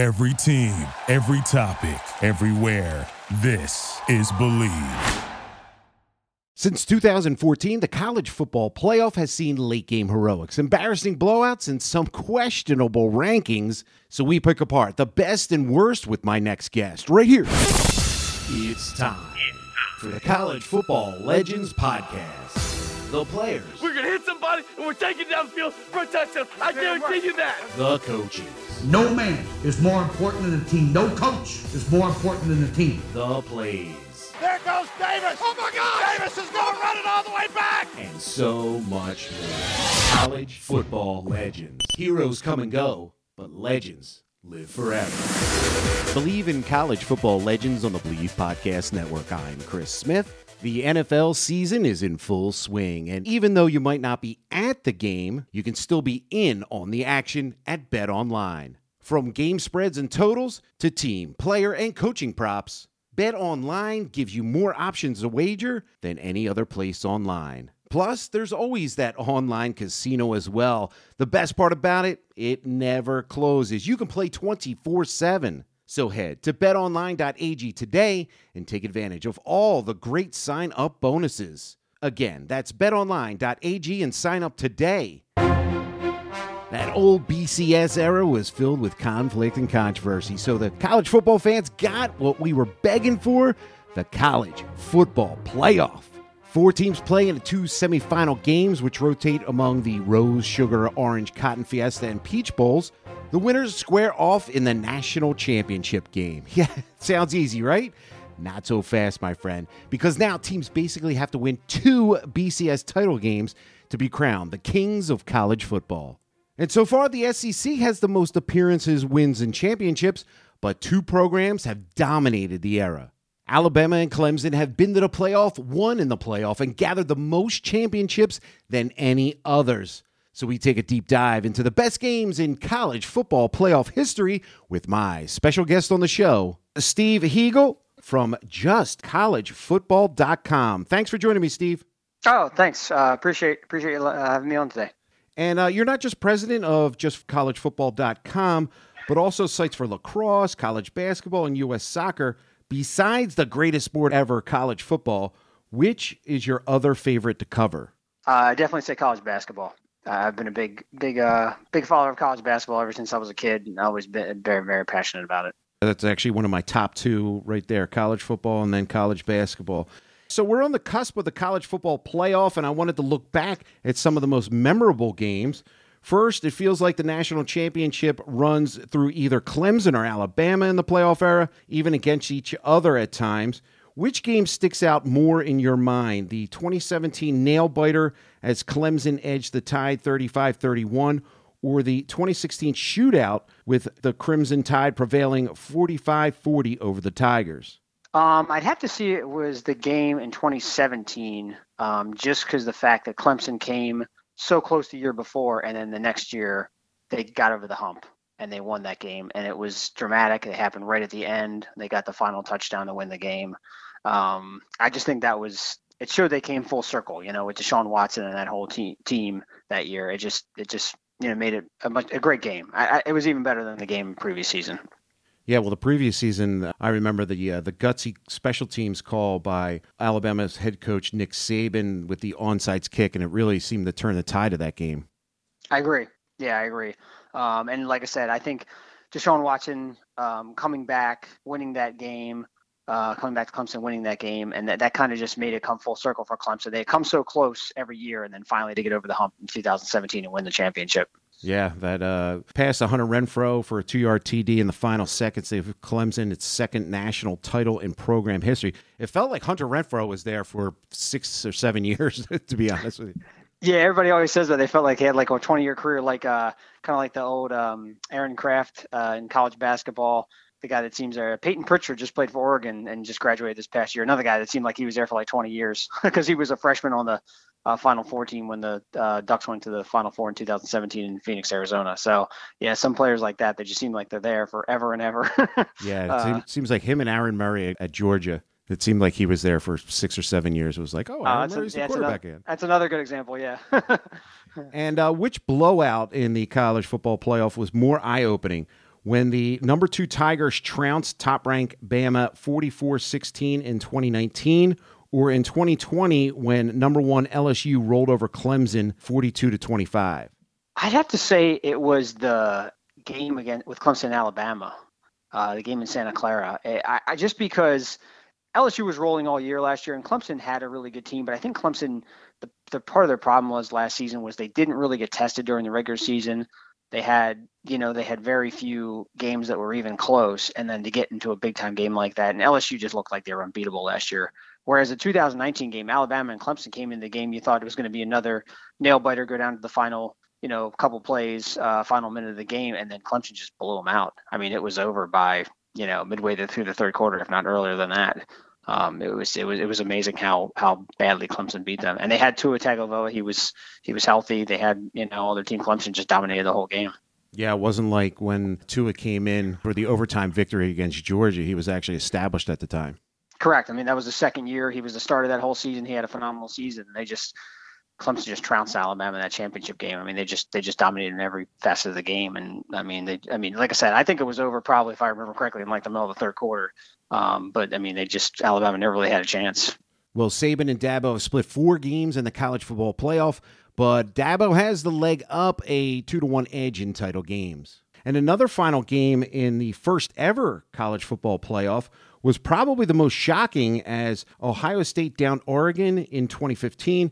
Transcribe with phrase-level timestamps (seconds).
[0.00, 0.74] Every team,
[1.08, 3.06] every topic, everywhere.
[3.42, 5.24] This is Bleav.
[6.54, 12.06] Since 2014, the college football playoff has seen late game heroics, embarrassing blowouts, and some
[12.06, 13.84] questionable rankings.
[14.08, 17.44] So we pick apart the best and worst with my next guest right here.
[17.46, 19.36] It's time
[19.98, 23.10] for the College Football Legends Podcast.
[23.10, 26.46] The players, We're gonna hit somebody and we're taking downfield for a touchdown.
[26.60, 27.60] I guarantee you that.
[27.76, 30.92] the coaches, No man is more important than the team.
[30.92, 33.02] No coach is more important than the team.
[33.12, 35.38] the plays, There goes Davis.
[35.40, 36.18] Oh my God!
[36.18, 37.88] Davis is gonna run it all the way back.
[37.98, 40.18] and so much more.
[40.18, 41.84] College football legends.
[41.96, 45.10] Heroes come and go, but legends live forever.
[46.14, 49.30] Bleav in college football legends on the Bleav Podcast Network.
[49.30, 50.49] I'm Chris Smith.
[50.62, 54.84] The NFL season is in full swing, and even though you might not be at
[54.84, 58.76] the game, you can still be in on the action at Bet Online.
[58.98, 64.42] From game spreads and totals to team, player, and coaching props, Bet Online gives you
[64.42, 67.70] more options to wager than any other place online.
[67.88, 70.92] Plus, there's always that online casino as well.
[71.16, 73.86] The best part about it, it never closes.
[73.86, 75.64] You can play 24 7.
[75.90, 81.78] So head to betonline.ag today and take advantage of all the great sign up bonuses.
[82.00, 85.24] Again, that's betonline.ag and sign up today.
[85.34, 91.70] That old BCS era was filled with conflict and controversy, so the college football fans
[91.70, 93.56] got what we were begging for
[93.96, 96.09] the college football playoff.
[96.50, 101.32] Four teams play in the two semifinal games, which rotate among the Rose, Sugar, Orange,
[101.32, 102.90] Cotton Fiesta, and Peach Bowls.
[103.30, 106.42] The winners square off in the national championship game.
[106.54, 106.66] Yeah,
[106.98, 107.94] sounds easy, right?
[108.36, 113.18] Not so fast, my friend, because now teams basically have to win two BCS title
[113.18, 113.54] games
[113.90, 116.18] to be crowned the kings of college football.
[116.58, 120.24] And so far, the SEC has the most appearances, wins, and championships,
[120.60, 123.12] but two programs have dominated the era.
[123.50, 127.16] Alabama and Clemson have been to the playoff, won in the playoff, and gathered the
[127.16, 128.38] most championships
[128.68, 130.04] than any others.
[130.32, 134.44] So we take a deep dive into the best games in college football playoff history
[134.68, 140.84] with my special guest on the show, Steve Heagle from JustCollegeFootball.com.
[140.84, 141.84] Thanks for joining me, Steve.
[142.26, 142.92] Oh, thanks.
[142.92, 144.90] Uh, appreciate appreciate you uh, having me on today.
[145.36, 148.70] And uh, you're not just president of justcollegefootball.com,
[149.08, 151.82] but also sites for lacrosse, college basketball, and U.S.
[151.82, 152.36] soccer.
[152.70, 155.34] Besides the greatest sport ever, college football,
[155.72, 157.94] which is your other favorite to cover?
[158.28, 159.74] Uh, I definitely say college basketball.
[160.06, 163.18] Uh, I've been a big big uh, big follower of college basketball ever since I
[163.18, 165.54] was a kid, and always been very very passionate about it.
[165.80, 169.88] That's actually one of my top two right there college football and then college basketball.
[170.28, 173.32] So we're on the cusp of the college football playoff, and I wanted to look
[173.32, 175.64] back at some of the most memorable games.
[176.00, 180.84] First, it feels like the national championship runs through either Clemson or Alabama in the
[180.84, 183.60] playoff era, even against each other at times.
[183.94, 186.30] Which game sticks out more in your mind?
[186.30, 191.22] The 2017 nail biter as Clemson edged the Tide 35 31,
[191.62, 197.80] or the 2016 shootout with the Crimson Tide prevailing 45 40 over the Tigers?
[198.14, 202.72] Um, I'd have to see it was the game in 2017, um, just because the
[202.72, 204.04] fact that Clemson came
[204.40, 206.70] so close the year before, and then the next year
[207.10, 208.06] they got over the hump
[208.38, 210.46] and they won that game, and it was dramatic.
[210.46, 211.66] It happened right at the end.
[211.76, 213.54] They got the final touchdown to win the game.
[214.04, 217.22] Um, I just think that was it showed they came full circle.
[217.22, 220.10] You know, with Deshaun Watson and that whole team team that year.
[220.10, 222.70] It just it just you know made it a, much, a great game.
[222.72, 224.78] I, I, it was even better than the game previous season.
[225.50, 229.80] Yeah, well, the previous season, I remember the uh, the gutsy special teams call by
[229.98, 234.14] Alabama's head coach Nick Saban with the onside kick, and it really seemed to turn
[234.14, 235.08] the tide of that game.
[235.68, 236.06] I agree.
[236.38, 236.94] Yeah, I agree.
[237.34, 238.66] Um, and like I said, I think
[239.10, 242.46] Deshaun Watson um, coming back, winning that game,
[242.86, 245.52] uh, coming back to Clemson, winning that game, and that, that kind of just made
[245.52, 246.70] it come full circle for Clemson.
[246.70, 249.48] They come so close every year, and then finally to get over the hump in
[249.48, 251.08] 2017 and win the championship.
[251.42, 255.06] Yeah, that uh, pass to Hunter Renfrow for a two yard TD in the final
[255.06, 255.48] seconds.
[255.48, 258.74] They've Clemson its second national title in program history.
[258.98, 262.98] It felt like Hunter Renfrow was there for six or seven years, to be honest
[262.98, 263.22] with you.
[263.62, 266.00] Yeah, everybody always says that they felt like he had like a 20 year career,
[266.00, 266.52] like uh,
[266.82, 270.28] kind of like the old um, Aaron Craft uh, in college basketball.
[270.62, 273.66] The guy that seems there, Payton Pritchard, just played for Oregon and just graduated this
[273.66, 274.02] past year.
[274.02, 276.50] Another guy that seemed like he was there for like 20 years because he was
[276.50, 277.20] a freshman on the
[277.72, 281.04] uh, Final Four team when the uh, Ducks went to the Final Four in 2017
[281.04, 281.96] in Phoenix, Arizona.
[281.96, 282.28] So
[282.60, 285.30] yeah, some players like that, they just seem like they're there forever and ever.
[285.84, 288.42] Yeah, it Uh, seems, like him and Aaron Murray at Georgia.
[288.68, 290.78] It seemed like he was there for six or seven years.
[290.78, 293.38] It was like, oh, Uh, Aaron that's, a- the quarterback another, that's another good example.
[293.38, 293.58] Yeah.
[294.72, 298.66] And uh, which blowout in the college football playoff was more eye opening?
[299.02, 304.76] when the number two Tigers trounced top ranked Bama 44 16 in 2019,
[305.12, 310.30] or in 2020 when number one LSU rolled over Clemson 42 to 25?
[310.76, 312.72] I'd have to say it was the
[313.04, 314.74] game again with Clemson, Alabama,
[315.32, 316.58] uh, the game in Santa Clara.
[316.64, 317.98] I, I, just because
[318.56, 321.34] LSU was rolling all year last year, and Clemson had a really good team, but
[321.34, 322.02] I think Clemson,
[322.40, 325.46] the, the part of their problem was last season was they didn't really get tested
[325.46, 326.46] during the regular season.
[326.90, 330.82] They had, you know, they had very few games that were even close, and then
[330.82, 333.34] to get into a big time game like that, and LSU just looked like they
[333.34, 334.32] were unbeatable last year.
[334.64, 337.74] Whereas the 2019 game, Alabama and Clemson came in the game, you thought it was
[337.74, 338.44] going to be another
[338.78, 342.36] nail biter, go down to the final, you know, couple plays, uh, final minute of
[342.36, 344.14] the game, and then Clemson just blew them out.
[344.30, 347.46] I mean, it was over by, you know, midway through the third quarter, if not
[347.46, 348.28] earlier than that.
[348.66, 352.12] Um, it was it was it was amazing how how badly Clemson beat them, and
[352.12, 353.10] they had Tua Tagovailoa.
[353.10, 353.52] He was
[353.82, 354.44] he was healthy.
[354.44, 355.60] They had you know all their team.
[355.60, 356.92] Clemson just dominated the whole game.
[357.32, 361.42] Yeah, it wasn't like when Tua came in for the overtime victory against Georgia.
[361.42, 362.98] He was actually established at the time.
[363.40, 363.70] Correct.
[363.70, 364.70] I mean, that was the second year.
[364.70, 365.86] He was the start of that whole season.
[365.86, 366.84] He had a phenomenal season.
[366.94, 367.34] They just
[367.98, 369.98] Clemson just trounced Alabama in that championship game.
[369.98, 372.36] I mean, they just they just dominated in every facet of the game.
[372.36, 374.92] And I mean, they I mean, like I said, I think it was over probably
[374.92, 376.74] if I remember correctly in like the middle of the third quarter.
[377.10, 379.76] Um, but I mean, they just Alabama never really had a chance.
[380.12, 383.40] Well, Saban and Dabo have split four games in the college football playoff,
[383.74, 387.80] but Dabo has the leg up a two to one edge in title games.
[388.04, 391.88] And another final game in the first ever college football playoff
[392.22, 397.10] was probably the most shocking as Ohio State down Oregon in 2015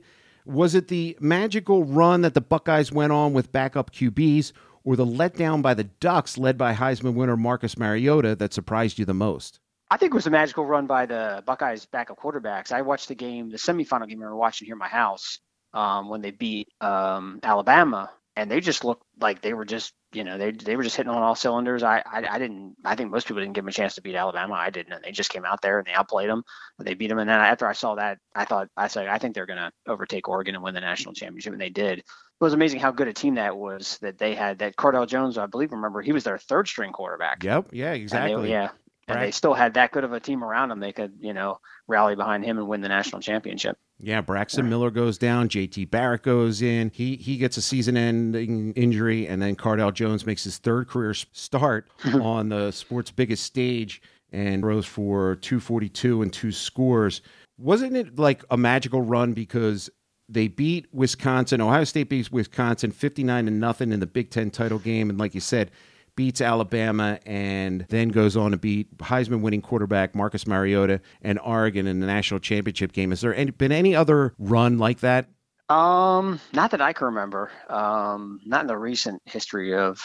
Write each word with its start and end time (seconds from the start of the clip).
was 0.48 0.74
it 0.74 0.88
the 0.88 1.16
magical 1.20 1.84
run 1.84 2.22
that 2.22 2.32
the 2.32 2.40
Buckeyes 2.40 2.90
went 2.90 3.12
on 3.12 3.34
with 3.34 3.52
backup 3.52 3.92
QBs, 3.92 4.52
or 4.82 4.96
the 4.96 5.04
letdown 5.04 5.60
by 5.60 5.74
the 5.74 5.84
Ducks, 5.84 6.38
led 6.38 6.56
by 6.56 6.72
Heisman 6.72 7.12
winner 7.12 7.36
Marcus 7.36 7.76
Mariota, 7.76 8.34
that 8.36 8.54
surprised 8.54 8.98
you 8.98 9.04
the 9.04 9.12
most? 9.12 9.60
I 9.90 9.98
think 9.98 10.12
it 10.12 10.14
was 10.14 10.26
a 10.26 10.30
magical 10.30 10.64
run 10.64 10.86
by 10.86 11.04
the 11.04 11.42
Buckeyes 11.44 11.84
backup 11.84 12.18
quarterbacks. 12.18 12.72
I 12.72 12.80
watched 12.80 13.08
the 13.08 13.14
game, 13.14 13.50
the 13.50 13.58
semifinal 13.58 14.08
game 14.08 14.20
we 14.20 14.24
were 14.24 14.36
watching 14.36 14.64
here 14.64 14.74
in 14.74 14.78
my 14.78 14.88
house 14.88 15.38
um, 15.74 16.08
when 16.08 16.22
they 16.22 16.30
beat 16.30 16.68
um, 16.80 17.40
Alabama, 17.42 18.10
and 18.38 18.48
they 18.48 18.60
just 18.60 18.84
looked 18.84 19.02
like 19.20 19.42
they 19.42 19.52
were 19.52 19.64
just 19.64 19.92
you 20.12 20.22
know 20.22 20.38
they 20.38 20.52
they 20.52 20.76
were 20.76 20.84
just 20.84 20.96
hitting 20.96 21.10
on 21.10 21.20
all 21.20 21.34
cylinders. 21.34 21.82
I, 21.82 21.98
I, 22.06 22.24
I 22.30 22.38
didn't 22.38 22.76
I 22.84 22.94
think 22.94 23.10
most 23.10 23.26
people 23.26 23.42
didn't 23.42 23.54
give 23.54 23.64
them 23.64 23.68
a 23.68 23.72
chance 23.72 23.96
to 23.96 24.00
beat 24.00 24.14
Alabama. 24.14 24.54
I 24.54 24.70
didn't. 24.70 24.92
And 24.92 25.04
they 25.04 25.10
just 25.10 25.30
came 25.30 25.44
out 25.44 25.60
there 25.60 25.78
and 25.78 25.86
they 25.86 25.92
outplayed 25.92 26.30
them. 26.30 26.44
They 26.78 26.94
beat 26.94 27.08
them. 27.08 27.18
And 27.18 27.28
then 27.28 27.40
after 27.40 27.66
I 27.66 27.72
saw 27.72 27.96
that, 27.96 28.18
I 28.36 28.44
thought 28.44 28.68
I 28.76 28.86
said 28.86 29.08
I 29.08 29.18
think 29.18 29.34
they're 29.34 29.44
going 29.44 29.58
to 29.58 29.72
overtake 29.88 30.28
Oregon 30.28 30.54
and 30.54 30.62
win 30.62 30.74
the 30.74 30.80
national 30.80 31.14
championship, 31.14 31.52
and 31.52 31.60
they 31.60 31.68
did. 31.68 31.98
It 31.98 32.04
was 32.40 32.52
amazing 32.52 32.78
how 32.78 32.92
good 32.92 33.08
a 33.08 33.12
team 33.12 33.34
that 33.34 33.56
was 33.56 33.98
that 34.02 34.18
they 34.18 34.36
had. 34.36 34.60
That 34.60 34.76
Cardale 34.76 35.08
Jones, 35.08 35.36
I 35.36 35.46
believe, 35.46 35.72
remember 35.72 36.00
he 36.00 36.12
was 36.12 36.22
their 36.22 36.38
third 36.38 36.68
string 36.68 36.92
quarterback. 36.92 37.42
Yep. 37.42 37.70
Yeah. 37.72 37.92
Exactly. 37.92 38.42
They, 38.42 38.50
yeah. 38.52 38.68
And 39.08 39.16
right. 39.16 39.24
they 39.26 39.30
still 39.32 39.54
had 39.54 39.74
that 39.74 39.90
good 39.90 40.04
of 40.04 40.12
a 40.12 40.20
team 40.20 40.44
around 40.44 40.68
them. 40.68 40.78
They 40.78 40.92
could, 40.92 41.14
you 41.18 41.32
know, 41.32 41.58
rally 41.88 42.14
behind 42.14 42.44
him 42.44 42.58
and 42.58 42.68
win 42.68 42.82
the 42.82 42.88
national 42.88 43.20
championship. 43.20 43.76
Yeah, 44.00 44.20
Braxton 44.20 44.68
Miller 44.68 44.90
goes 44.90 45.18
down. 45.18 45.48
JT 45.48 45.90
Barrett 45.90 46.22
goes 46.22 46.62
in. 46.62 46.90
He 46.94 47.16
he 47.16 47.36
gets 47.36 47.56
a 47.56 47.62
season-ending 47.62 48.72
injury, 48.74 49.26
and 49.26 49.42
then 49.42 49.56
Cardale 49.56 49.92
Jones 49.92 50.24
makes 50.24 50.44
his 50.44 50.58
third 50.58 50.88
career 50.88 51.14
start 51.14 51.88
on 52.04 52.48
the 52.48 52.70
sport's 52.70 53.10
biggest 53.10 53.42
stage 53.42 54.00
and 54.30 54.62
throws 54.62 54.86
for 54.86 55.36
242 55.36 56.22
and 56.22 56.32
two 56.32 56.52
scores. 56.52 57.22
Wasn't 57.58 57.96
it 57.96 58.18
like 58.18 58.44
a 58.50 58.56
magical 58.56 59.02
run 59.02 59.32
because 59.32 59.90
they 60.28 60.46
beat 60.46 60.86
Wisconsin, 60.92 61.60
Ohio 61.60 61.84
State 61.84 62.08
beats 62.08 62.30
Wisconsin 62.30 62.92
59 62.92 63.46
to 63.46 63.50
nothing 63.50 63.92
in 63.92 63.98
the 63.98 64.06
Big 64.06 64.30
Ten 64.30 64.50
title 64.50 64.78
game, 64.78 65.10
and 65.10 65.18
like 65.18 65.34
you 65.34 65.40
said, 65.40 65.70
beats 66.18 66.40
Alabama, 66.40 67.20
and 67.26 67.86
then 67.90 68.08
goes 68.08 68.36
on 68.36 68.50
to 68.50 68.56
beat 68.56 68.98
Heisman 68.98 69.40
winning 69.40 69.62
quarterback 69.62 70.16
Marcus 70.16 70.48
Mariota 70.48 71.00
and 71.22 71.38
Oregon 71.38 71.86
in 71.86 72.00
the 72.00 72.08
national 72.08 72.40
championship 72.40 72.90
game. 72.90 73.10
Has 73.10 73.20
there 73.20 73.32
any, 73.36 73.52
been 73.52 73.70
any 73.70 73.94
other 73.94 74.34
run 74.36 74.78
like 74.78 74.98
that? 74.98 75.28
Um, 75.68 76.40
not 76.52 76.72
that 76.72 76.80
I 76.80 76.92
can 76.92 77.06
remember. 77.06 77.52
Um, 77.68 78.40
not 78.44 78.62
in 78.62 78.66
the 78.66 78.76
recent 78.76 79.22
history 79.26 79.76
of 79.76 80.04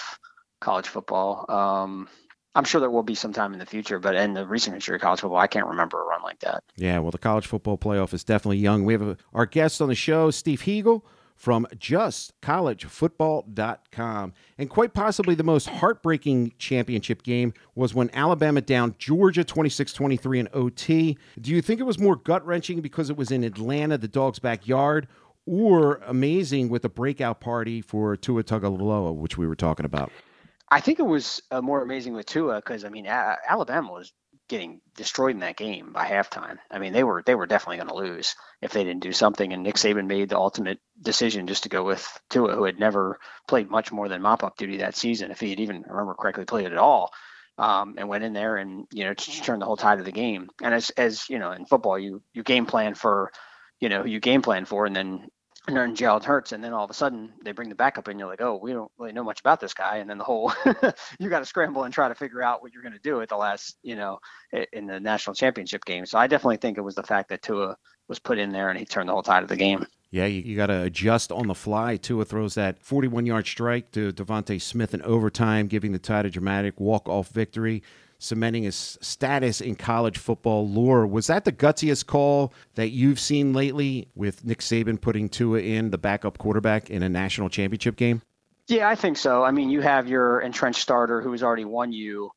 college 0.62 0.88
football. 0.88 1.50
Um, 1.50 2.08
I'm 2.54 2.64
sure 2.64 2.80
there 2.80 2.92
will 2.92 3.02
be 3.02 3.16
sometime 3.16 3.52
in 3.54 3.58
the 3.58 3.66
future, 3.66 3.98
but 3.98 4.14
in 4.14 4.36
the 4.36 4.46
recent 4.46 4.76
history 4.76 4.94
of 4.94 5.02
college 5.02 5.22
football, 5.22 5.40
I 5.40 5.48
can't 5.48 5.66
remember 5.66 6.00
a 6.00 6.06
run 6.06 6.22
like 6.22 6.42
that. 6.42 6.64
Yeah, 6.76 7.00
well, 7.00 7.10
the 7.10 7.18
college 7.18 7.48
football 7.48 7.80
playoff 7.80 8.14
is 8.14 8.24
definitely 8.24 8.60
young. 8.60 8.86
We 8.86 8.94
have 8.94 9.02
a, 9.02 9.18
our 9.34 9.48
guest 9.48 9.82
on 9.82 9.90
the 9.90 9.96
show, 9.96 10.30
Steve 10.30 10.62
Heagle 10.62 11.02
from 11.36 11.68
justcollegefootball.com. 11.76 14.34
And 14.58 14.70
quite 14.70 14.94
possibly 14.94 15.36
the 15.36 15.44
most 15.44 15.70
heartbreaking 15.70 16.54
championship 16.58 17.24
game 17.24 17.54
was 17.76 17.94
when 17.94 18.10
Alabama 18.14 18.62
downed 18.62 19.00
Georgia 19.00 19.44
26 19.44 19.94
23 19.94 20.40
in 20.40 20.48
OT. 20.54 21.18
Do 21.40 21.52
you 21.52 21.62
think 21.62 21.80
it 21.80 21.84
was 21.84 22.00
more 22.00 22.16
gut 22.16 22.46
wrenching 22.46 22.82
because 22.82 23.10
it 23.10 23.18
was 23.18 23.32
in 23.32 23.44
Atlanta, 23.44 23.98
the 23.98 24.08
dog's 24.08 24.40
backyard, 24.40 25.08
or 25.46 25.96
amazing 26.08 26.70
with 26.70 26.86
a 26.86 26.90
breakout 26.90 27.42
party 27.42 27.82
for 27.82 28.16
Tua 28.16 28.44
Tagovailoa, 28.44 29.14
which 29.14 29.38
we 29.38 29.48
were 29.48 29.56
talking 29.56 29.86
about? 29.86 30.12
I 30.70 30.80
think 30.80 31.00
it 31.00 31.04
was 31.04 31.42
uh, 31.52 31.62
more 31.62 31.84
amazing 31.84 32.14
with 32.14 32.26
Tua 32.26 32.56
because 32.56 32.86
I 32.86 32.90
mean 32.90 33.06
a- 33.06 33.38
Alabama 33.48 33.92
was 33.92 34.14
getting 34.54 34.82
destroyed 34.96 35.34
in 35.34 35.40
that 35.40 35.58
game 35.58 35.92
by 35.92 36.06
halftime. 36.06 36.60
I 36.70 36.78
mean, 36.78 36.94
they 36.94 37.04
were 37.04 37.24
they 37.26 37.34
were 37.34 37.48
definitely 37.48 37.78
going 37.78 37.88
to 37.88 37.96
lose 37.96 38.36
if 38.62 38.72
they 38.72 38.84
didn't 38.84 39.02
do 39.02 39.12
something. 39.12 39.52
And 39.52 39.64
Nick 39.64 39.78
Saban 39.78 40.06
made 40.06 40.30
the 40.30 40.38
ultimate 40.38 40.78
decision 41.02 41.48
just 41.48 41.64
to 41.64 41.70
go 41.70 41.84
with 41.84 42.08
Tua, 42.30 42.54
who 42.56 42.64
had 42.64 42.80
never 42.80 43.20
played 43.48 43.72
much 43.72 43.92
more 43.92 44.08
than 44.08 44.22
mop 44.22 44.44
up 44.44 44.56
duty 44.56 44.78
that 44.78 44.96
season, 44.96 45.32
if 45.32 45.40
he 45.40 45.50
had 45.50 45.60
even 45.60 45.84
remember 45.88 46.14
correctly 46.14 46.46
played 46.46 46.68
it 46.68 46.72
at 46.72 46.78
all. 46.78 47.12
Um, 47.58 47.96
and 47.98 48.08
went 48.08 48.24
in 48.24 48.34
there 48.34 48.58
and 48.58 48.86
you 48.92 49.06
know 49.06 49.16
turned 49.16 49.64
the 49.64 49.66
whole 49.66 49.78
tide 49.78 49.98
of 49.98 50.06
the 50.06 50.12
game. 50.12 50.50
And 50.62 50.72
as 50.72 50.92
as 50.92 51.28
you 51.32 51.40
know 51.40 51.52
in 51.52 51.66
football, 51.66 51.98
you 51.98 52.22
you 52.36 52.44
game 52.44 52.68
plan 52.68 52.94
for 52.94 53.32
you 53.80 53.90
know 53.90 54.06
you 54.06 54.20
game 54.20 54.44
plan 54.44 54.66
for, 54.66 54.86
and 54.86 54.96
then 54.96 55.30
and 55.68 55.76
they're 55.76 55.86
in 55.86 55.96
Jalen 55.96 56.24
Hurts, 56.24 56.52
and 56.52 56.64
then 56.64 56.74
all 56.74 56.84
of 56.84 56.90
a 56.90 56.94
sudden 56.94 57.32
they 57.44 57.52
bring 57.54 57.70
the 57.70 57.76
backup 57.76 58.10
in. 58.10 58.20
You're 58.20 58.28
like, 58.28 58.42
oh, 58.42 58.60
we 58.62 58.74
don't 58.74 58.92
really 58.98 59.14
know 59.14 59.24
much 59.24 59.40
about 59.40 59.60
this 59.60 59.74
guy, 59.74 59.98
and 59.98 60.10
then 60.10 60.18
the 60.18 60.24
whole 60.24 60.52
you 61.20 61.30
got 61.30 61.40
to 61.40 61.46
scramble 61.46 61.84
and 61.84 61.94
try 61.94 62.08
to 62.08 62.16
figure 62.16 62.44
out 62.44 62.62
what 62.62 62.74
you're 62.74 62.84
going 62.84 62.94
to 62.94 63.00
do 63.00 63.22
at 63.22 63.30
the 63.30 63.38
last, 63.38 63.78
you 63.82 63.96
know, 63.96 64.20
in 64.74 64.88
the 64.88 65.00
national 65.00 65.36
championship 65.36 65.86
game. 65.86 66.06
So 66.06 66.18
I 66.18 66.28
definitely 66.28 66.58
think 66.58 66.78
it 66.78 66.82
was 66.82 66.96
the 66.96 67.04
fact 67.04 67.30
that 67.30 67.42
Tua 67.42 67.78
was 68.08 68.20
put 68.20 68.38
in 68.38 68.52
there 68.52 68.70
and 68.70 68.78
he 68.78 68.86
turned 68.86 69.08
the 69.08 69.14
whole 69.14 69.24
tide 69.24 69.44
of 69.44 69.50
the 69.50 69.56
game. 69.56 69.86
Yeah, 70.14 70.28
you, 70.28 70.42
you 70.42 70.56
got 70.56 70.68
to 70.68 70.84
adjust 70.84 71.32
on 71.32 71.48
the 71.48 71.56
fly. 71.56 71.98
Tua 71.98 72.24
throws 72.24 72.54
that 72.54 72.78
41 72.84 73.26
yard 73.26 73.48
strike 73.48 73.90
to 73.94 74.14
DeVonta 74.14 74.62
Smith 74.62 74.94
in 74.94 75.02
overtime, 75.02 75.66
giving 75.66 75.92
the 75.92 75.98
Tide 75.98 76.28
a 76.28 76.30
dramatic 76.30 76.80
walk 76.80 77.10
off 77.10 77.30
victory 77.30 77.82
cementing 78.20 78.62
his 78.62 79.00
status 79.02 79.60
in 79.60 79.76
college 79.76 80.20
football 80.20 80.70
lore. 80.70 81.08
Was 81.08 81.26
that 81.28 81.46
the 81.46 81.52
gutsiest 81.52 82.06
call 82.06 82.54
that 82.76 82.90
you've 82.90 83.20
seen 83.20 83.54
lately 83.54 84.08
with 84.14 84.46
Nick 84.46 84.60
Saban 84.60 85.02
putting 85.02 85.30
Tua 85.30 85.60
in 85.62 85.90
the 85.90 85.98
backup 85.98 86.38
quarterback 86.38 86.92
in 86.92 87.02
a 87.02 87.10
national 87.10 87.50
championship 87.50 87.96
game? 87.96 88.22
Yeah, 88.68 88.88
I 88.88 88.94
think 88.94 89.18
so. 89.18 89.44
I 89.44 89.50
mean, 89.50 89.72
you 89.72 89.82
have 89.82 90.08
your 90.08 90.40
entrenched 90.40 90.80
starter 90.80 91.22
who 91.22 91.32
has 91.32 91.42
already 91.42 91.66
won 91.66 91.92
you 91.92 92.30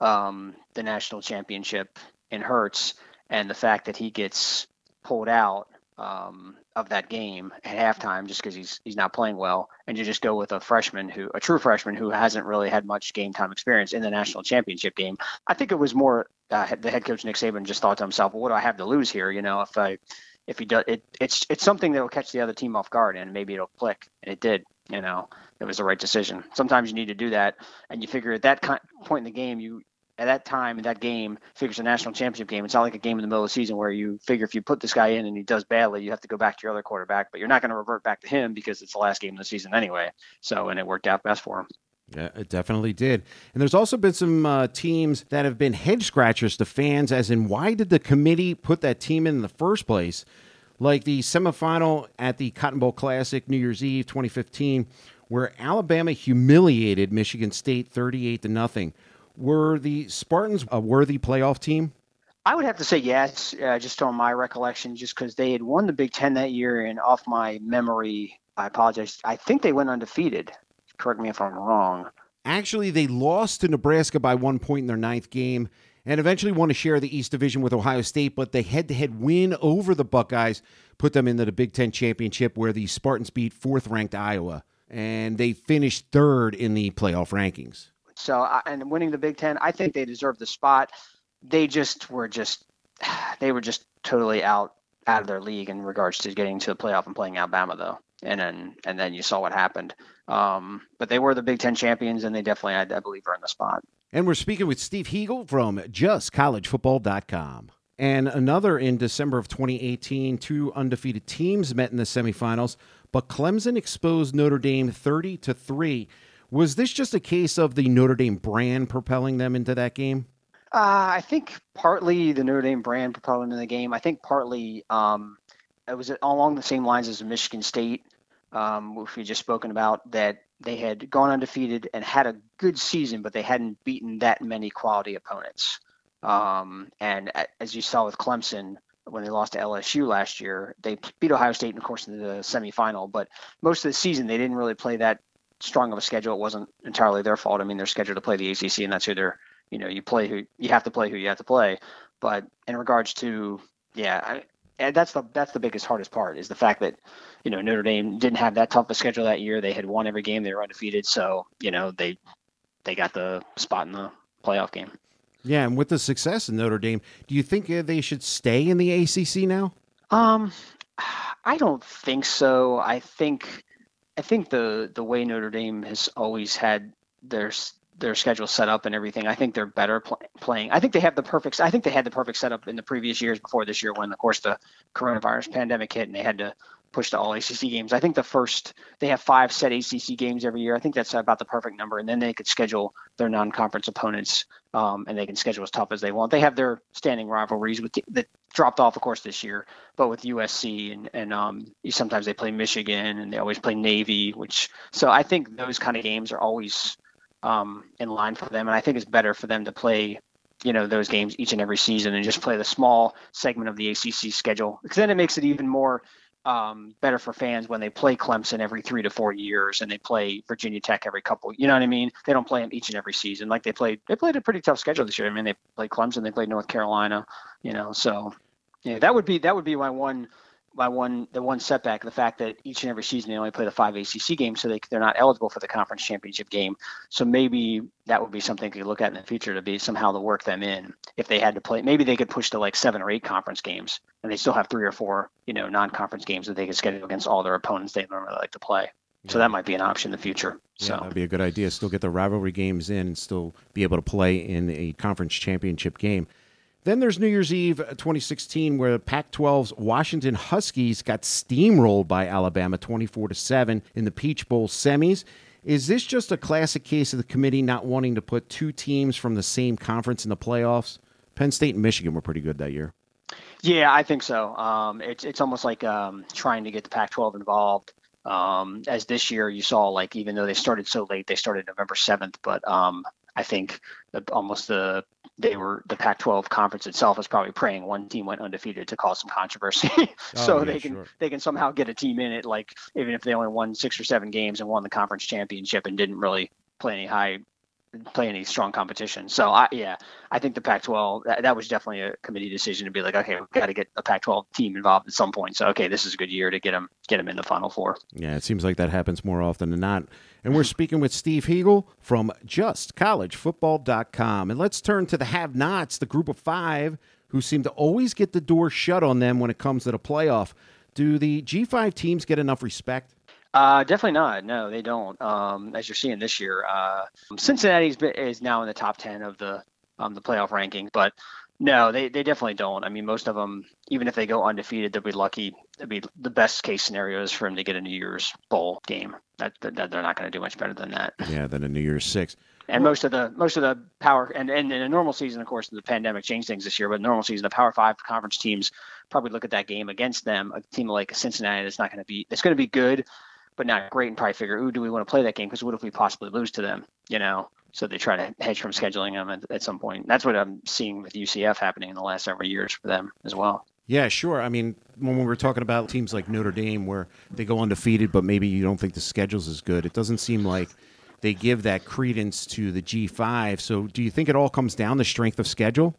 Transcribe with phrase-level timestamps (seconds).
[0.00, 1.98] um, the national championship
[2.30, 2.94] in Hurts,
[3.28, 4.68] and the fact that he gets
[5.02, 5.66] pulled out
[5.98, 10.04] um, of that game at halftime just because he's he's not playing well, and you
[10.04, 13.32] just go with a freshman who a true freshman who hasn't really had much game
[13.32, 15.16] time experience in the national championship game.
[15.46, 18.32] I think it was more uh, the head coach Nick Saban just thought to himself,
[18.32, 19.30] well, what do I have to lose here?
[19.30, 19.98] You know, if I
[20.46, 23.16] if he does it, it's it's something that will catch the other team off guard
[23.16, 24.64] and maybe it'll click, and it did.
[24.88, 26.44] You know, it was the right decision.
[26.54, 27.56] Sometimes you need to do that,
[27.90, 28.62] and you figure at that
[29.04, 29.82] point in the game, you
[30.18, 32.64] at that time in that game figures a national championship game.
[32.64, 34.54] It's not like a game in the middle of the season where you figure if
[34.54, 36.62] you put this guy in and he does badly, you have to go back to
[36.62, 38.98] your other quarterback, but you're not going to revert back to him because it's the
[38.98, 40.10] last game of the season anyway.
[40.40, 41.66] So, and it worked out best for him.
[42.14, 43.24] Yeah, it definitely did.
[43.52, 47.30] And there's also been some uh, teams that have been head scratchers to fans, as
[47.30, 50.24] in why did the committee put that team in, in the first place?
[50.78, 54.86] Like the semifinal at the Cotton Bowl Classic New Year's Eve 2015,
[55.28, 58.92] where Alabama humiliated Michigan State 38 to nothing.
[59.36, 61.92] Were the Spartans a worthy playoff team?
[62.44, 65.62] I would have to say yes, uh, just on my recollection, just because they had
[65.62, 69.18] won the Big Ten that year, and off my memory, I apologize.
[69.24, 70.52] I think they went undefeated.
[70.96, 72.08] Correct me if I'm wrong.
[72.44, 75.68] Actually, they lost to Nebraska by one point in their ninth game
[76.06, 78.86] and eventually won a share of the East Division with Ohio State, but the head
[78.88, 80.62] to head win over the Buckeyes
[80.98, 84.62] put them into the Big Ten championship where the Spartans beat fourth ranked Iowa.
[84.88, 87.90] And they finished third in the playoff rankings.
[88.16, 90.90] So, and winning the Big Ten, I think they deserve the spot.
[91.42, 92.64] They just were just,
[93.40, 94.72] they were just totally out
[95.06, 97.98] out of their league in regards to getting to the playoff and playing Alabama, though.
[98.22, 99.94] And then and then you saw what happened.
[100.26, 103.42] Um, but they were the Big Ten champions, and they definitely, I, I believe, earned
[103.42, 103.84] the spot.
[104.12, 107.70] And we're speaking with Steve Heagle from JustCollegeFootball.com.
[107.98, 112.76] And another in December of 2018, two undefeated teams met in the semifinals,
[113.10, 116.08] but Clemson exposed Notre Dame 30 to 3.
[116.50, 120.26] Was this just a case of the Notre Dame brand propelling them into that game?
[120.72, 123.92] Uh, I think partly the Notre Dame brand propelling in the game.
[123.92, 125.38] I think partly um,
[125.88, 128.04] it was along the same lines as Michigan State,
[128.52, 132.78] um, which we just spoken about, that they had gone undefeated and had a good
[132.78, 135.80] season, but they hadn't beaten that many quality opponents.
[136.22, 140.98] Um, and as you saw with Clemson, when they lost to LSU last year, they
[141.20, 143.10] beat Ohio State, of course, in the semifinal.
[143.10, 143.28] But
[143.62, 145.20] most of the season, they didn't really play that
[145.60, 146.34] strong of a schedule.
[146.34, 147.60] It wasn't entirely their fault.
[147.60, 149.38] I mean, they're scheduled to play the ACC, and that's who they're.
[149.70, 151.78] You know, you play who you have to play who you have to play.
[152.20, 153.60] But in regards to,
[153.94, 154.42] yeah, I,
[154.78, 156.94] and that's the that's the biggest hardest part is the fact that
[157.44, 159.60] you know Notre Dame didn't have that tough a schedule that year.
[159.60, 160.42] They had won every game.
[160.42, 162.18] They were undefeated, so you know they
[162.84, 164.10] they got the spot in the
[164.44, 164.90] playoff game.
[165.42, 168.68] Yeah, and with the success in Notre Dame, do you think uh, they should stay
[168.68, 169.72] in the ACC now?
[170.10, 170.52] Um,
[171.44, 172.78] I don't think so.
[172.78, 173.64] I think
[174.16, 176.92] I think the the way Notre Dame has always had
[177.22, 177.52] their
[177.98, 179.26] their schedule set up and everything.
[179.26, 180.70] I think they're better pl- playing.
[180.70, 181.60] I think they have the perfect.
[181.60, 184.12] I think they had the perfect setup in the previous years before this year, when
[184.12, 184.58] of course the
[184.94, 186.54] coronavirus pandemic hit and they had to
[186.92, 187.92] push to all ACC games.
[187.92, 190.74] I think the first they have five set ACC games every year.
[190.74, 194.46] I think that's about the perfect number, and then they could schedule their non-conference opponents,
[194.74, 196.30] um, and they can schedule as tough as they want.
[196.30, 199.66] They have their standing rivalries with the, that dropped off, of course, this year,
[199.96, 204.30] but with USC and and um, sometimes they play Michigan and they always play Navy,
[204.32, 206.96] which so I think those kind of games are always
[207.42, 208.68] um, in line for them.
[208.68, 210.20] And I think it's better for them to play,
[210.64, 213.76] you know, those games each and every season and just play the small segment of
[213.76, 216.02] the ACC schedule because then it makes it even more
[216.46, 219.98] um, better for fans when they play Clemson every three to four years and they
[219.98, 221.52] play Virginia Tech every couple.
[221.52, 222.10] You know what I mean?
[222.24, 224.00] They don't play them each and every season like they played.
[224.06, 225.28] They played a pretty tough schedule this year.
[225.28, 227.26] I mean, they played Clemson, they played North Carolina.
[227.62, 228.32] You know, so
[228.84, 230.28] yeah, that would be that would be my one
[230.76, 233.64] by one the one setback the fact that each and every season they only play
[233.64, 236.76] the five ACC games, so they they're not eligible for the conference championship game.
[237.08, 240.12] So maybe that would be something to look at in the future to be somehow
[240.12, 241.82] to work them in if they had to play.
[241.82, 244.68] Maybe they could push to like seven or eight conference games, and they still have
[244.68, 247.94] three or four you know non-conference games that they could schedule against all their opponents
[247.94, 248.90] they normally like to play.
[249.28, 250.60] So that might be an option in the future.
[250.78, 251.68] Yeah, so that'd be a good idea.
[251.72, 255.34] Still get the rivalry games in and still be able to play in a conference
[255.34, 256.28] championship game.
[256.86, 262.06] Then there's New Year's Eve uh, 2016, where the Pac 12's Washington Huskies got steamrolled
[262.06, 265.24] by Alabama 24 to 7 in the Peach Bowl semis.
[265.64, 269.16] Is this just a classic case of the committee not wanting to put two teams
[269.16, 271.00] from the same conference in the playoffs?
[271.34, 272.92] Penn State and Michigan were pretty good that year.
[273.62, 274.54] Yeah, I think so.
[274.54, 277.94] Um, it's it's almost like um, trying to get the Pac-12 involved.
[278.24, 281.66] Um, as this year, you saw like even though they started so late, they started
[281.66, 283.02] November 7th, but um,
[283.34, 283.80] I think
[284.32, 285.04] almost the
[285.38, 289.20] they were the Pac-12 conference itself is probably praying one team went undefeated to cause
[289.20, 289.88] some controversy,
[290.34, 291.06] so oh, yeah, they can sure.
[291.18, 292.44] they can somehow get a team in it.
[292.44, 295.86] Like even if they only won six or seven games and won the conference championship
[295.86, 297.38] and didn't really play any high
[297.96, 299.28] play any strong competition.
[299.28, 299.96] So I yeah,
[300.30, 303.36] I think the Pac-12 that, that was definitely a committee decision to be like, okay,
[303.36, 305.56] we've got to get a Pac-12 team involved at some point.
[305.56, 307.70] So okay, this is a good year to get them get them in the Final
[307.70, 307.96] Four.
[308.12, 310.04] Yeah, it seems like that happens more often than not.
[310.44, 314.50] And we're speaking with Steve Heagle from JustCollegeFootball.com.
[314.50, 316.98] And let's turn to the have-nots, the group of five
[317.28, 319.98] who seem to always get the door shut on them when it comes to the
[319.98, 320.52] playoff.
[320.94, 323.15] Do the G5 teams get enough respect?
[323.56, 324.44] Uh, definitely not.
[324.44, 325.18] No, they don't.
[325.22, 327.06] Um, as you're seeing this year, uh,
[327.38, 329.62] Cincinnati is now in the top ten of the
[329.98, 331.14] um, the playoff ranking, but
[331.58, 332.84] no, they, they definitely don't.
[332.84, 335.54] I mean, most of them, even if they go undefeated, they'll be lucky.
[335.78, 338.82] It'd be the best case scenario is for them to get a New Year's Bowl
[338.86, 339.16] game.
[339.38, 341.14] That, that they're not going to do much better than that.
[341.26, 342.36] Yeah, than a New Year's Six.
[342.68, 345.46] And most of the most of the power and, and in a normal season, of
[345.46, 346.90] course, the pandemic changed things this year.
[346.90, 348.70] But normal season, the Power Five conference teams
[349.08, 350.52] probably look at that game against them.
[350.54, 353.06] A team like Cincinnati that's not going to be it's going to be good,
[353.56, 355.48] but not great, and probably figure, ooh, do we want to play that game?
[355.48, 356.84] Because what if we possibly lose to them?
[357.08, 360.06] You know, so they try to hedge from scheduling them at, at some point.
[360.06, 363.34] That's what I'm seeing with UCF happening in the last several years for them as
[363.34, 363.66] well.
[363.86, 364.42] Yeah, sure.
[364.42, 368.10] I mean, when we were talking about teams like Notre Dame, where they go undefeated,
[368.10, 370.70] but maybe you don't think the schedule's as good, it doesn't seem like
[371.20, 373.60] they give that credence to the G5.
[373.60, 375.94] So, do you think it all comes down to strength of schedule?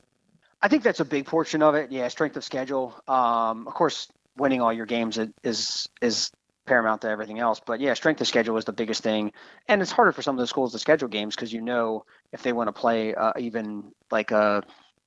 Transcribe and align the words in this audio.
I 0.61 0.67
think 0.67 0.83
that's 0.83 0.99
a 0.99 1.05
big 1.05 1.25
portion 1.25 1.61
of 1.61 1.75
it. 1.75 1.91
Yeah, 1.91 2.07
strength 2.07 2.35
of 2.35 2.43
schedule. 2.43 2.99
Um, 3.07 3.67
of 3.67 3.73
course, 3.73 4.07
winning 4.35 4.61
all 4.61 4.73
your 4.73 4.85
games 4.85 5.19
is 5.43 5.87
is 6.01 6.31
paramount 6.67 7.01
to 7.01 7.09
everything 7.09 7.39
else. 7.39 7.59
But 7.65 7.79
yeah, 7.79 7.93
strength 7.95 8.21
of 8.21 8.27
schedule 8.27 8.57
is 8.57 8.65
the 8.65 8.73
biggest 8.73 9.01
thing, 9.01 9.31
and 9.67 9.81
it's 9.81 9.91
harder 9.91 10.11
for 10.11 10.21
some 10.21 10.35
of 10.35 10.39
the 10.39 10.47
schools 10.47 10.73
to 10.73 10.79
schedule 10.79 11.07
games 11.07 11.35
because 11.35 11.51
you 11.51 11.61
know 11.61 12.05
if 12.31 12.43
they 12.43 12.53
want 12.53 12.67
to 12.67 12.73
play 12.73 13.15
uh, 13.15 13.33
even 13.39 13.91
like 14.11 14.31
a 14.31 14.63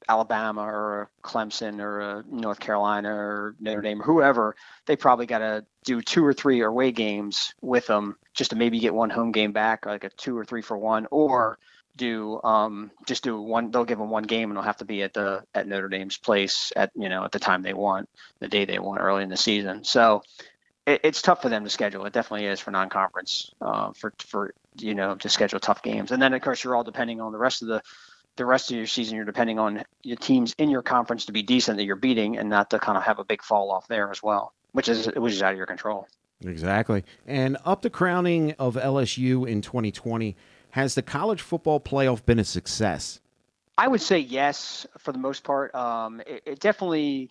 Alabama 0.09 0.63
or 0.63 1.11
Clemson 1.23 1.81
or 1.81 2.01
a 2.01 2.25
North 2.29 2.59
Carolina 2.59 3.11
or 3.11 3.55
Notre 3.61 3.83
Dame 3.83 4.01
or 4.01 4.05
whoever, 4.05 4.57
they 4.87 4.97
probably 4.97 5.27
got 5.27 5.39
to 5.39 5.65
do 5.85 6.03
two 6.03 6.25
or 6.25 6.33
three 6.33 6.63
away 6.63 6.91
games 6.91 7.55
with 7.61 7.87
them 7.87 8.17
just 8.35 8.51
to 8.51 8.57
maybe 8.57 8.81
get 8.81 8.95
one 8.95 9.11
home 9.11 9.33
game 9.33 9.53
back, 9.53 9.87
like 9.87 10.05
a 10.05 10.11
two 10.11 10.37
or 10.37 10.45
three 10.45 10.63
for 10.63 10.77
one, 10.77 11.07
or 11.11 11.59
do 11.97 12.41
um, 12.43 12.91
just 13.07 13.23
do 13.23 13.41
one. 13.41 13.71
They'll 13.71 13.85
give 13.85 13.99
them 13.99 14.11
one 14.11 14.23
game 14.23 14.51
and 14.51 14.57
they'll 14.57 14.65
have 14.65 14.79
to 14.79 14.85
be 14.85 15.03
at 15.03 15.13
the 15.13 15.45
at 15.55 15.67
Notre 15.67 15.89
Dame's 15.89 16.17
place 16.17 16.73
at 16.75 16.91
you 16.95 17.09
know 17.09 17.25
at 17.25 17.33
the 17.33 17.39
time 17.39 17.63
they 17.63 17.75
want, 17.75 18.09
the 18.39 18.49
day 18.49 18.65
they 18.65 18.79
want 18.79 19.01
early 19.01 19.23
in 19.23 19.29
the 19.29 19.37
season. 19.37 19.85
So 19.85 20.23
it, 20.87 21.01
it's 21.05 21.23
tough 21.23 21.43
for 21.43 21.49
them 21.49 21.65
to 21.65 21.71
schedule. 21.71 22.05
It 22.07 22.13
definitely 22.13 22.47
is 22.47 22.61
for 22.61 22.71
non-conference 22.71 23.53
uh, 23.61 23.93
for 23.93 24.13
for 24.19 24.55
you 24.79 24.95
know 24.95 25.15
to 25.17 25.29
schedule 25.29 25.61
tough 25.61 25.83
games. 25.83 26.13
And 26.13 26.21
then 26.21 26.35
of 26.35 26.43
course 26.43 26.63
you're 26.63 26.75
all 26.75 26.85
depending 26.85 27.21
on 27.21 27.33
the 27.33 27.39
rest 27.39 27.63
of 27.63 27.69
the 27.69 27.83
the 28.37 28.47
rest 28.47 28.71
of 28.71 28.77
your 28.77 28.87
season. 28.87 29.17
You're 29.17 29.25
depending 29.25 29.59
on 29.59 29.85
your 30.03 30.17
teams 30.17 30.55
in 30.59 30.71
your 30.71 30.83
conference 30.83 31.27
to 31.27 31.33
be 31.33 31.43
decent 31.43 31.77
that 31.79 31.85
you're 31.85 31.97
beating, 31.97 32.39
and 32.39 32.49
not 32.49 32.71
to 32.71 32.79
kind 32.79 32.97
of 32.97 33.05
have 33.05 33.19
a 33.19 33.25
big 33.25 33.43
fall 33.43 33.71
off 33.71 33.89
there 33.89 34.11
as 34.11 34.23
well, 34.23 34.53
which 34.73 34.89
is 34.89 35.07
which 35.17 35.33
is 35.33 35.43
out 35.43 35.53
of 35.53 35.59
your 35.59 35.67
control. 35.67 36.07
Exactly. 36.45 37.05
And 37.27 37.59
up 37.65 37.83
the 37.83 37.91
crowning 37.91 38.55
of 38.59 38.75
LSU 38.75 39.47
in 39.47 39.61
2020, 39.61 40.37
has 40.71 40.95
the 40.95 41.03
college 41.03 41.43
football 41.43 41.81
playoff 41.81 42.25
been 42.25 42.39
a 42.39 42.45
success? 42.45 43.21
I 43.77 43.89
would 43.89 44.01
say 44.01 44.19
yes 44.19 44.87
for 44.99 45.13
the 45.13 45.19
most 45.19 45.45
part. 45.45 45.75
Um, 45.75 46.21
it, 46.27 46.43
it, 46.47 46.61
definitely 46.61 47.31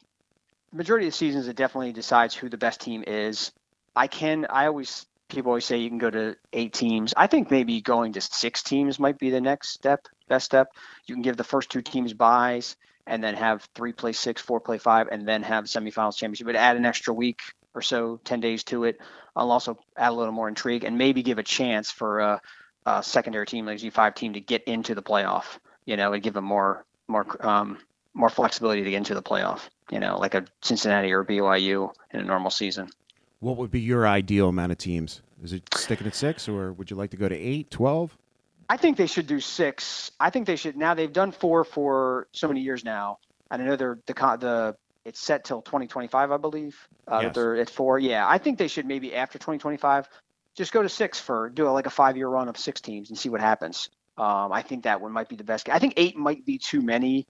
majority 0.72 1.08
of 1.08 1.14
the 1.14 1.18
seasons 1.18 1.48
it 1.48 1.56
definitely 1.56 1.94
decides 1.94 2.36
who 2.36 2.50
the 2.50 2.58
best 2.58 2.82
team 2.82 3.04
is. 3.06 3.52
I 3.96 4.08
can 4.08 4.46
I 4.50 4.68
always 4.68 5.06
people 5.30 5.52
always 5.52 5.66
say 5.66 5.78
you 5.78 5.90
can 5.90 5.98
go 5.98 6.10
to 6.10 6.36
eight 6.54 6.74
teams. 6.74 7.14
I 7.16 7.28
think 7.28 7.52
maybe 7.52 7.82
going 7.82 8.14
to 8.14 8.22
six 8.22 8.64
teams 8.64 9.00
might 9.00 9.20
be 9.20 9.30
the 9.30 9.42
next 9.42 9.70
step, 9.70 10.08
best 10.28 10.46
step. 10.46 10.70
You 11.06 11.16
can 11.16 11.22
give 11.22 11.38
the 11.38 11.44
first 11.44 11.70
two 11.70 11.82
teams 11.82 12.14
buys 12.14 12.76
and 13.06 13.24
then 13.24 13.36
have 13.36 13.68
three 13.76 13.94
play 13.94 14.14
six, 14.14 14.42
four 14.42 14.60
play 14.60 14.78
five, 14.78 15.08
and 15.12 15.28
then 15.28 15.44
have 15.44 15.66
semifinals 15.66 16.18
championship. 16.18 16.48
But 16.48 16.56
add 16.56 16.78
an 16.78 16.86
extra 16.86 17.14
week 17.14 17.42
or 17.74 17.82
so, 17.82 18.20
ten 18.24 18.40
days 18.40 18.64
to 18.66 18.84
it. 18.84 19.00
I'll 19.36 19.52
also 19.52 19.78
add 19.96 20.12
a 20.12 20.14
little 20.14 20.34
more 20.34 20.48
intrigue 20.48 20.84
and 20.84 20.98
maybe 20.98 21.24
give 21.24 21.38
a 21.38 21.44
chance 21.44 21.92
for 21.92 22.20
a, 22.20 22.42
a 22.86 23.04
secondary 23.04 23.46
team 23.46 23.66
like 23.66 23.80
G5 23.80 24.16
team 24.16 24.34
to 24.34 24.42
get 24.42 24.64
into 24.66 24.96
the 24.96 25.04
playoff. 25.04 25.60
You 25.86 25.98
know, 25.98 26.14
and 26.14 26.22
give 26.22 26.34
them 26.34 26.46
more 26.46 26.86
more 27.08 27.26
um, 27.46 27.80
more 28.14 28.30
flexibility 28.30 28.84
to 28.84 28.90
get 28.90 28.98
into 28.98 29.16
the 29.16 29.24
playoff 29.24 29.70
you 29.90 30.00
know, 30.00 30.18
like 30.18 30.34
a 30.36 30.46
Cincinnati 30.62 31.12
or 31.12 31.24
BYU 31.24 31.92
in 32.12 32.20
a 32.20 32.24
normal 32.24 32.52
season. 32.52 32.90
What 33.40 33.58
would 33.58 33.72
be 33.72 33.80
your 33.80 34.08
ideal 34.08 34.50
amount 34.50 34.72
of 34.72 34.78
teams? 34.78 35.22
Is 35.44 35.54
it 35.54 35.64
sticking 35.74 36.08
at 36.08 36.16
six, 36.16 36.50
or 36.50 36.74
would 36.74 36.92
you 36.92 36.98
like 36.98 37.12
to 37.12 37.18
go 37.18 37.30
to 37.30 37.36
eight, 37.36 37.72
12? 37.72 38.16
I 38.70 38.78
think 38.78 38.98
they 38.98 39.08
should 39.08 39.28
do 39.28 39.40
six. 39.40 40.12
I 40.20 40.30
think 40.30 40.46
they 40.46 40.56
should. 40.56 40.78
Now 40.78 40.94
they've 40.94 41.12
done 41.12 41.32
four 41.32 41.64
for 41.64 42.28
so 42.34 42.48
many 42.48 42.62
years 42.62 42.84
now, 42.84 43.20
and 43.50 43.62
I 43.62 43.66
know 43.66 43.76
they're 43.76 44.00
the 44.06 44.14
the 44.14 44.76
it's 45.06 45.20
set 45.20 45.44
till 45.44 45.62
2025, 45.62 46.32
I 46.32 46.38
believe. 46.38 46.78
Uh, 47.08 47.22
yes. 47.24 47.36
They're 47.36 47.56
at 47.56 47.70
four. 47.70 47.98
Yeah, 47.98 48.28
I 48.28 48.38
think 48.38 48.60
they 48.60 48.68
should 48.68 48.86
maybe 48.86 49.16
after 49.16 49.40
2025 49.40 50.08
just 50.56 50.72
go 50.72 50.84
to 50.84 50.90
six 50.90 51.20
for 51.20 51.50
do 51.50 51.68
a, 51.68 51.72
like 51.72 51.88
a 51.88 51.90
five 51.90 52.18
year 52.18 52.28
run 52.28 52.48
of 52.48 52.58
six 52.58 52.82
teams 52.82 53.10
and 53.10 53.18
see 53.18 53.30
what 53.30 53.42
happens. 53.42 53.90
Um, 54.18 54.52
I 54.52 54.62
think 54.62 54.84
that 54.84 55.02
one 55.02 55.14
might 55.14 55.30
be 55.30 55.38
the 55.38 55.44
best. 55.44 55.70
I 55.70 55.80
think 55.80 55.94
eight 55.98 56.18
might 56.18 56.46
be 56.46 56.58
too 56.58 56.82
many 56.82 57.26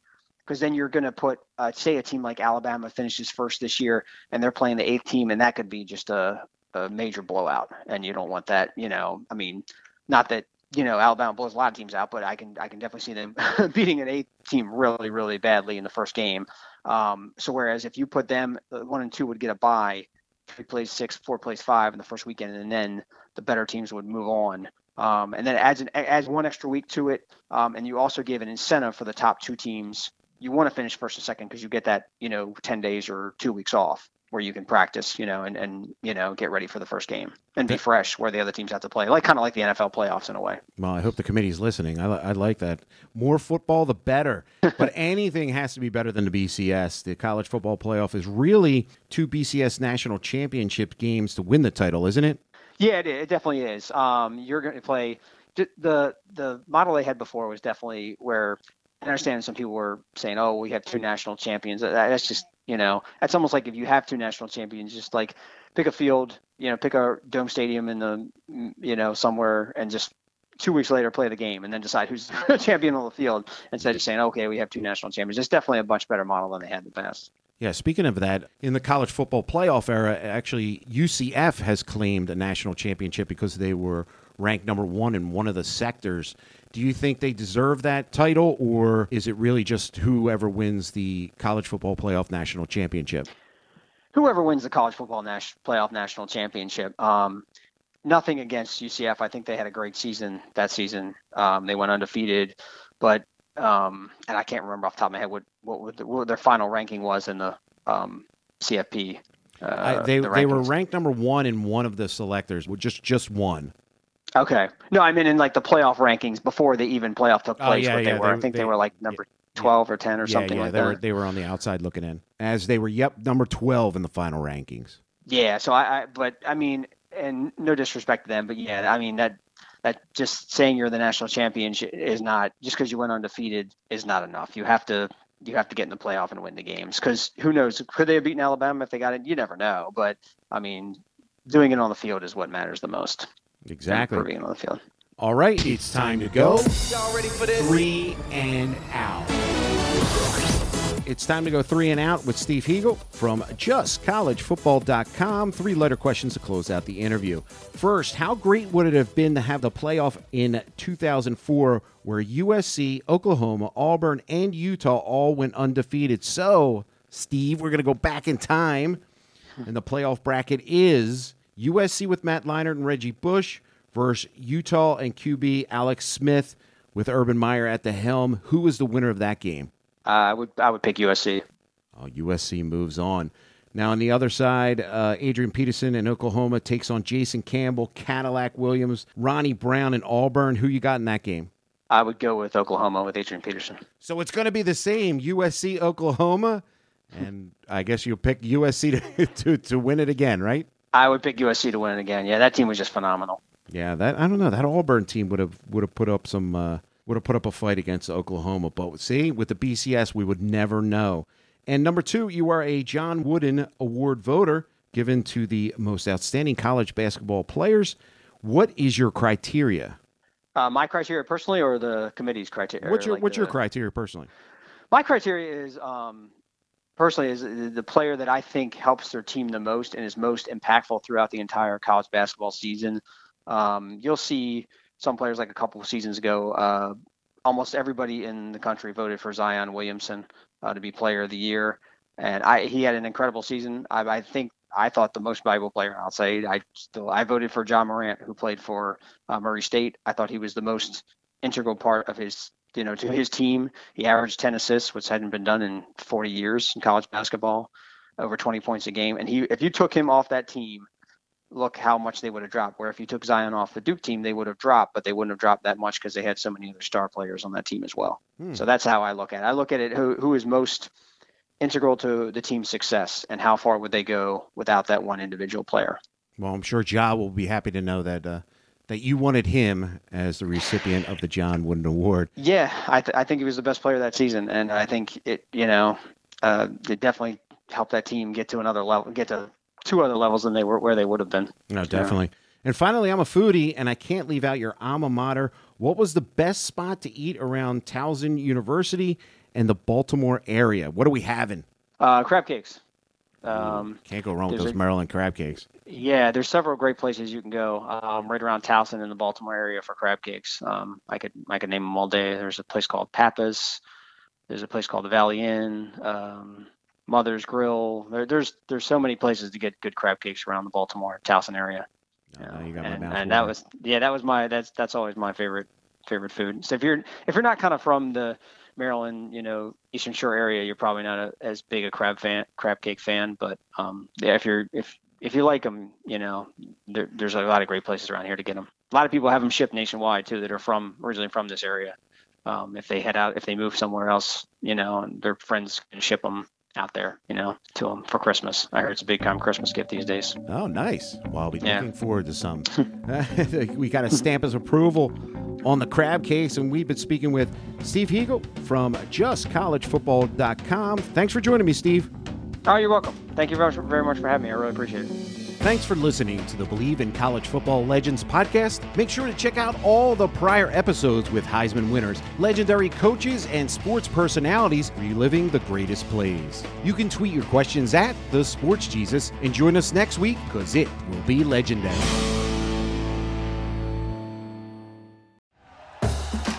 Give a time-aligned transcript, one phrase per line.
[0.49, 3.79] because then you're going to put, uh, say, a team like Alabama finishes first this
[3.79, 6.41] year and they're playing the eighth team, and that could be just a,
[6.73, 8.71] a major blowout, and you don't want that.
[8.75, 9.63] You know, I mean,
[10.07, 12.67] not that you know Alabama blows a lot of teams out, but I can I
[12.67, 13.35] can definitely see them
[13.75, 16.47] beating an eighth team really really badly in the first game.
[16.83, 20.07] Um, so whereas if you put them uh, one and two would get a bye,
[20.47, 23.03] three plays six, four plays five in the first weekend, and then
[23.35, 24.67] the better teams would move on.
[24.97, 27.99] Um, and then it adds an, adds one extra week to it, um, and you
[27.99, 31.23] also give an incentive for the top two teams you want to finish first and
[31.23, 34.53] second because you get that you know 10 days or two weeks off where you
[34.53, 37.67] can practice you know and and you know get ready for the first game and
[37.67, 39.91] be fresh where the other teams have to play like kind of like the nfl
[39.91, 40.59] playoffs in a way.
[40.77, 41.99] Well i hope the committee's listening.
[41.99, 42.81] I, I like that.
[43.13, 44.45] More football the better.
[44.77, 48.87] But anything has to be better than the bcs the college football playoff is really
[49.09, 52.39] two bcs national championship games to win the title isn't it?
[52.77, 53.91] Yeah it, it definitely is.
[53.91, 55.19] Um, you're going to play
[55.55, 58.57] the the model they had before was definitely where
[59.01, 62.77] I understand some people were saying, "Oh, we have two national champions." That's just you
[62.77, 65.35] know, that's almost like if you have two national champions, just like
[65.73, 68.29] pick a field, you know, pick a dome stadium in the
[68.79, 70.13] you know somewhere, and just
[70.59, 73.49] two weeks later play the game, and then decide who's the champion on the field
[73.71, 76.49] instead of saying, "Okay, we have two national champions." It's definitely a much better model
[76.51, 77.31] than they had in the past.
[77.59, 82.35] Yeah, speaking of that, in the college football playoff era, actually UCF has claimed a
[82.35, 84.07] national championship because they were
[84.39, 86.35] ranked number one in one of the sectors.
[86.71, 91.31] Do you think they deserve that title, or is it really just whoever wins the
[91.37, 93.27] college football playoff national championship?
[94.13, 96.99] Whoever wins the college football nas- playoff national championship.
[97.01, 97.43] Um,
[98.03, 99.21] nothing against UCF.
[99.21, 101.15] I think they had a great season that season.
[101.33, 102.55] Um, they went undefeated,
[102.99, 103.23] but
[103.57, 106.27] um, and I can't remember off the top of my head what what, the, what
[106.27, 108.25] their final ranking was in the um,
[108.61, 109.19] CFP.
[109.61, 113.03] Uh, I, they the they were ranked number one in one of the selectors, just
[113.03, 113.73] just one.
[114.35, 114.69] Okay.
[114.91, 117.85] No, I mean in like the playoff rankings before the even playoff took oh, place.
[117.85, 118.27] Oh, yeah, what yeah, they were.
[118.27, 120.63] They, I think they, they, were like number twelve or ten or yeah, something yeah,
[120.63, 120.85] like they that.
[120.85, 122.87] Were, they were on the outside looking in, as they were.
[122.87, 124.97] Yep, number twelve in the final rankings.
[125.25, 125.57] Yeah.
[125.57, 129.15] So I, I but I mean, and no disrespect to them, but yeah, I mean
[129.17, 129.37] that
[129.81, 134.05] that just saying you're the national champion is not just because you went undefeated is
[134.05, 134.55] not enough.
[134.55, 135.09] You have to
[135.43, 138.07] you have to get in the playoff and win the games because who knows could
[138.07, 139.25] they have beaten Alabama if they got it?
[139.25, 139.91] You never know.
[139.95, 140.17] But
[140.51, 140.97] I mean,
[141.47, 143.27] doing it on the field is what matters the most.
[143.67, 144.17] Exactly.
[144.17, 144.79] Proving it on the field.
[145.17, 146.61] All right, it's time to go.
[146.89, 147.67] Y'all ready for this?
[147.67, 149.25] Three and out.
[151.05, 155.51] It's time to go three and out with Steve Hiegel from justcollegefootball.com.
[155.51, 157.41] Three letter questions to close out the interview.
[157.41, 163.01] First, how great would it have been to have the playoff in 2004 where USC,
[163.09, 166.23] Oklahoma, Auburn, and Utah all went undefeated?
[166.23, 169.01] So, Steve, we're going to go back in time,
[169.57, 173.59] and the playoff bracket is USC with Matt Leinart and Reggie Bush
[173.93, 176.55] versus Utah and QB Alex Smith
[176.93, 178.41] with Urban Meyer at the helm.
[178.45, 179.71] Who is the winner of that game?
[180.05, 181.43] I would I would pick USC.
[181.99, 183.31] Oh, USC moves on.
[183.73, 188.57] Now on the other side, uh, Adrian Peterson in Oklahoma takes on Jason Campbell, Cadillac
[188.57, 190.55] Williams, Ronnie Brown in Auburn.
[190.55, 191.51] Who you got in that game?
[191.91, 193.77] I would go with Oklahoma with Adrian Peterson.
[193.99, 196.63] So it's going to be the same USC Oklahoma,
[197.11, 200.67] and I guess you'll pick USC to, to to win it again, right?
[200.93, 202.25] I would pick USC to win it again.
[202.25, 203.41] Yeah, that team was just phenomenal.
[203.71, 204.49] Yeah, that I don't know.
[204.49, 207.45] That Auburn team would have would have put up some uh, would have put up
[207.45, 208.69] a fight against Oklahoma.
[208.69, 211.27] But see, with the BCS, we would never know.
[211.67, 216.55] And number two, you are a John Wooden Award voter given to the most outstanding
[216.55, 217.95] college basketball players.
[218.41, 219.99] What is your criteria?
[220.55, 222.89] Uh, my criteria personally, or the committee's criteria?
[222.89, 224.27] What's your like What's the, your criteria personally?
[224.91, 226.31] My criteria is um,
[226.99, 227.41] personally is
[227.73, 231.31] the player that I think helps their team the most and is most impactful throughout
[231.31, 233.01] the entire college basketball season.
[233.47, 236.93] Um, you'll see some players like a couple of seasons ago, uh,
[237.45, 240.25] almost everybody in the country voted for Zion Williamson
[240.61, 241.79] uh, to be Player of the Year,
[242.17, 243.87] and I he had an incredible season.
[243.89, 245.95] I, I think I thought the most valuable player.
[245.97, 249.97] I'll say I still I voted for Ja Morant, who played for uh, Murray State.
[250.05, 251.05] I thought he was the most
[251.41, 253.71] integral part of his you know to his team.
[253.93, 257.71] He averaged 10 assists, which hadn't been done in 40 years in college basketball,
[258.17, 259.17] over 20 points a game.
[259.17, 260.85] And he if you took him off that team
[261.51, 262.79] look how much they would have dropped.
[262.79, 265.13] Where if you took Zion off the Duke team, they would have dropped, but they
[265.13, 267.65] wouldn't have dropped that much because they had so many other star players on that
[267.65, 268.21] team as well.
[268.37, 268.53] Hmm.
[268.53, 269.47] So that's how I look at it.
[269.47, 270.89] I look at it who who is most
[271.59, 275.63] integral to the team's success and how far would they go without that one individual
[275.63, 275.99] player.
[276.37, 278.41] Well, I'm sure Ja will be happy to know that uh,
[278.89, 282.27] that you wanted him as the recipient of the John Wooden Award.
[282.35, 285.21] Yeah, I, th- I think he was the best player that season, and I think
[285.25, 285.97] it you know
[286.43, 289.49] uh, it definitely helped that team get to another level, get to
[289.85, 291.49] two other levels than they were where they would have been.
[291.69, 292.25] No, definitely.
[292.25, 292.35] Yeah.
[292.65, 295.53] And finally, I'm a foodie, and I can't leave out your alma mater.
[295.77, 299.17] What was the best spot to eat around Towson University
[299.55, 300.89] and the Baltimore area?
[300.89, 301.63] What are we having?
[301.99, 302.81] Uh, crab cakes.
[303.43, 305.67] Um, Can't go wrong with those a, Maryland crab cakes.
[305.85, 309.55] Yeah, there's several great places you can go um, right around Towson in the Baltimore
[309.55, 310.61] area for crab cakes.
[310.61, 312.35] Um, I could I could name them all day.
[312.35, 313.81] There's a place called Pappas.
[314.47, 315.91] There's a place called the Valley Inn.
[316.01, 316.67] Um,
[317.07, 318.07] Mother's Grill.
[318.11, 321.55] There, there's there's so many places to get good crab cakes around the Baltimore Towson
[321.55, 321.87] area.
[322.39, 325.67] Oh, and, and that was yeah, that was my that's that's always my favorite
[326.07, 326.65] favorite food.
[326.65, 328.37] So if you're if you're not kind of from the
[328.77, 332.45] Maryland, you know, Eastern Shore area, you're probably not a, as big a crab fan,
[332.55, 333.35] crab cake fan.
[333.39, 336.47] But um, yeah, if you're if if you like them, you know,
[336.87, 338.67] there, there's a lot of great places around here to get them.
[338.91, 341.63] A lot of people have them shipped nationwide too that are from originally from this
[341.63, 341.95] area.
[342.45, 345.81] Um, if they head out, if they move somewhere else, you know, and their friends
[345.91, 348.67] can ship them out there, you know, to them for Christmas.
[348.71, 350.35] I heard it's a big time Christmas gift these days.
[350.47, 351.17] Oh, nice.
[351.29, 351.77] Well, I'll be yeah.
[351.77, 352.63] looking forward to some.
[353.75, 355.11] we got a stamp of approval
[355.65, 357.53] on the crab case, and we've been speaking with
[357.83, 360.97] Steve Hiegel from justcollegefootball.com.
[360.99, 362.09] Thanks for joining me, Steve.
[362.65, 363.15] Oh, you're welcome.
[363.35, 364.51] Thank you very much for having me.
[364.51, 365.38] I really appreciate it.
[365.59, 368.79] Thanks for listening to the Bleav in College Football Legends podcast.
[368.95, 373.69] Make sure to check out all the prior episodes with Heisman winners, legendary coaches, and
[373.69, 376.63] sports personalities reliving the greatest plays.
[376.85, 380.75] You can tweet your questions at the Sports Jesus and join us next week because
[380.75, 382.38] it will be legendary.